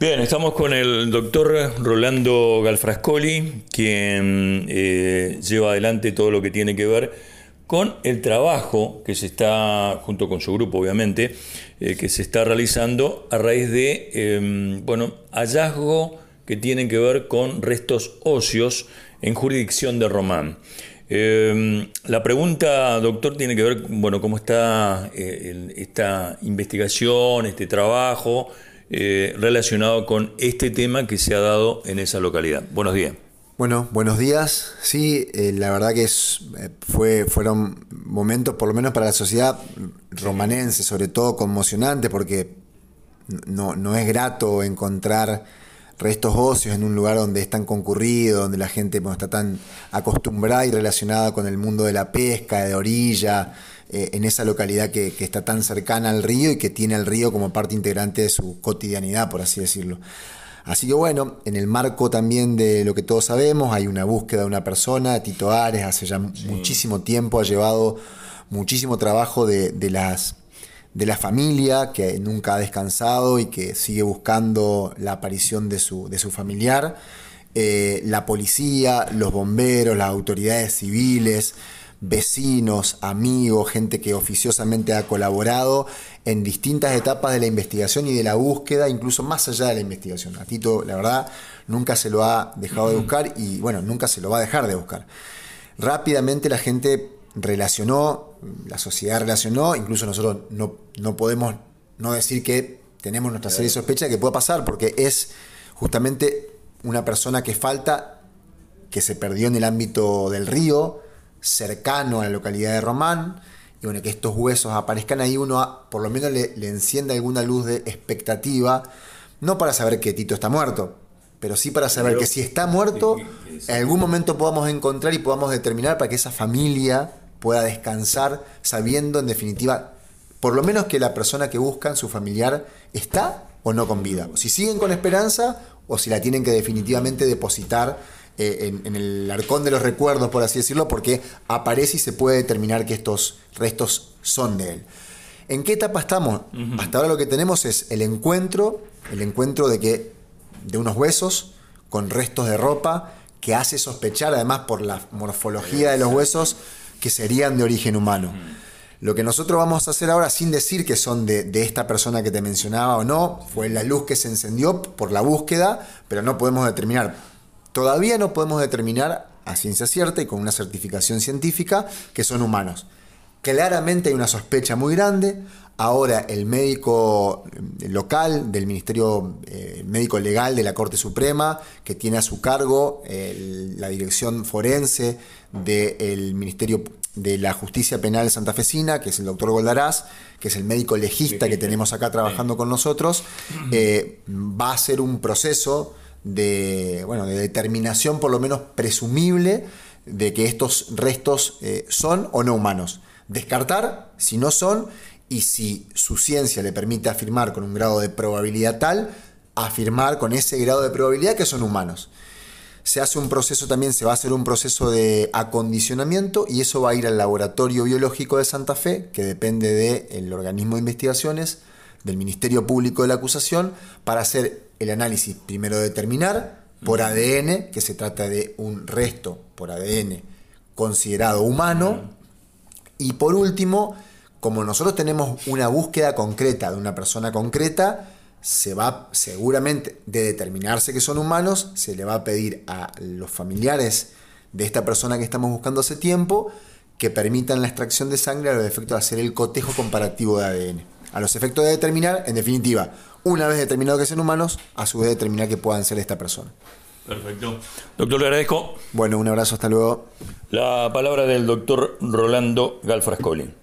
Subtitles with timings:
[0.00, 6.74] Bien, estamos con el doctor Rolando Galfrascoli, quien eh, lleva adelante todo lo que tiene
[6.74, 7.12] que ver
[7.66, 11.34] con el trabajo que se está, junto con su grupo obviamente,
[11.80, 17.28] eh, que se está realizando a raíz de, em, bueno, hallazgo que tienen que ver
[17.28, 18.86] con restos óseos
[19.20, 20.56] en jurisdicción de Román.
[21.10, 28.50] Em, la pregunta, doctor, tiene que ver, bueno, cómo está eh, esta investigación, este trabajo,
[28.90, 32.64] eh, relacionado con este tema que se ha dado en esa localidad.
[32.72, 33.14] Buenos días.
[33.56, 34.72] Bueno, buenos días.
[34.82, 39.12] Sí, eh, la verdad que es, eh, fue, fueron momentos, por lo menos para la
[39.12, 39.60] sociedad
[40.10, 42.54] romanense, sobre todo conmocionantes, porque
[43.46, 45.44] no, no es grato encontrar
[46.00, 49.58] restos óseos en un lugar donde es tan concurrido, donde la gente está tan
[49.92, 53.52] acostumbrada y relacionada con el mundo de la pesca, de orilla,
[53.90, 57.30] eh, en esa localidad que, está tan cercana al río y que tiene el río
[57.30, 59.98] como parte integrante de su cotidianidad, por así decirlo.
[60.64, 64.42] Así que bueno, en el marco también de lo que todos sabemos, hay una búsqueda
[64.42, 67.96] de una persona, Tito Ares, hace ya muchísimo tiempo ha llevado
[68.48, 70.34] muchísimo trabajo de, de las
[70.94, 76.08] de la familia que nunca ha descansado y que sigue buscando la aparición de su,
[76.08, 76.96] de su familiar,
[77.54, 81.54] eh, la policía, los bomberos, las autoridades civiles,
[82.00, 85.86] vecinos, amigos, gente que oficiosamente ha colaborado
[86.24, 89.80] en distintas etapas de la investigación y de la búsqueda, incluso más allá de la
[89.80, 90.36] investigación.
[90.38, 91.30] A Tito, la verdad,
[91.66, 94.66] nunca se lo ha dejado de buscar y bueno, nunca se lo va a dejar
[94.66, 95.06] de buscar.
[95.78, 98.29] Rápidamente la gente relacionó,
[98.66, 101.54] la sociedad relacionó, incluso nosotros no, no podemos
[101.98, 105.30] no decir que tenemos nuestra serie de sospecha que pueda pasar, porque es
[105.74, 106.50] justamente
[106.82, 108.20] una persona que falta,
[108.90, 111.00] que se perdió en el ámbito del río,
[111.40, 113.42] cercano a la localidad de Román,
[113.82, 117.42] y bueno, que estos huesos aparezcan ahí, uno por lo menos le, le enciende alguna
[117.42, 118.82] luz de expectativa,
[119.40, 120.96] no para saber que Tito está muerto,
[121.40, 123.16] pero sí para saber que si está muerto,
[123.48, 129.18] en algún momento podamos encontrar y podamos determinar para que esa familia pueda descansar sabiendo
[129.18, 129.94] en definitiva,
[130.38, 134.28] por lo menos que la persona que buscan, su familiar, está o no con vida.
[134.34, 137.98] Si siguen con esperanza o si la tienen que definitivamente depositar
[138.38, 142.38] eh, en, el arcón de los recuerdos, por así decirlo, porque aparece y se puede
[142.38, 144.84] determinar que estos restos son de él.
[145.48, 146.42] ¿En qué etapa estamos?
[146.78, 150.12] Hasta ahora lo que tenemos es el encuentro, el encuentro de que
[150.64, 151.54] de unos huesos
[151.88, 156.56] con restos de ropa que hace sospechar, además por la morfología de los huesos,
[157.00, 158.32] que serían de origen humano.
[159.00, 162.30] Lo que nosotros vamos a hacer ahora, sin decir que son de, esta persona que
[162.30, 166.36] te mencionaba o no, fue la luz que se encendió por la búsqueda, pero no
[166.36, 167.16] podemos determinar,
[167.72, 172.86] todavía no podemos determinar a ciencia cierta y con una certificación científica que son humanos.
[173.40, 175.42] Claramente hay una sospecha muy grande,
[175.80, 177.44] Ahora el médico
[177.80, 182.42] eh, local del Ministerio eh, Médico Legal de la Corte Suprema, que tiene a su
[182.42, 185.16] cargo la dirección forense
[185.52, 190.04] del Ministerio de la Justicia Penal Santafesina, que es el doctor Goldaraz,
[190.38, 193.24] que es el médico legista que tenemos acá trabajando con nosotros,
[193.72, 199.64] eh, va a ser un proceso de, bueno, de determinación por lo menos presumible
[200.04, 201.58] de que estos restos
[201.88, 203.00] son o no humanos.
[203.28, 204.88] Descartar si no son
[205.30, 209.10] y si su ciencia le permite afirmar con un grado de probabilidad tal,
[209.54, 212.10] afirmar con ese grado de probabilidad que son humanos.
[212.82, 216.80] Se hace un proceso también, se va a hacer un proceso de acondicionamiento y eso
[216.80, 221.58] va a ir al laboratorio biológico de Santa Fe, que depende del organismo de investigaciones,
[222.02, 227.80] del Ministerio Público de la Acusación, para hacer el análisis, primero determinar por ADN, que
[227.80, 230.22] se trata de un resto por ADN
[230.74, 232.10] considerado humano,
[232.98, 233.96] y por último,
[234.40, 238.08] como nosotros tenemos una búsqueda concreta de una persona concreta,
[238.40, 243.30] se va seguramente de determinarse que son humanos, se le va a pedir a los
[243.30, 244.12] familiares
[244.52, 246.50] de esta persona que estamos buscando hace tiempo
[246.96, 250.44] que permitan la extracción de sangre a los efectos de hacer el cotejo comparativo de
[250.44, 250.84] ADN.
[251.12, 252.92] A los efectos de determinar, en definitiva,
[253.24, 256.52] una vez determinado que son humanos, a su vez determinar que puedan ser esta persona.
[257.06, 257.58] Perfecto.
[257.96, 258.74] Doctor, le agradezco.
[258.92, 260.06] Bueno, un abrazo, hasta luego.
[260.50, 263.59] La palabra del doctor Rolando Galfrascoli.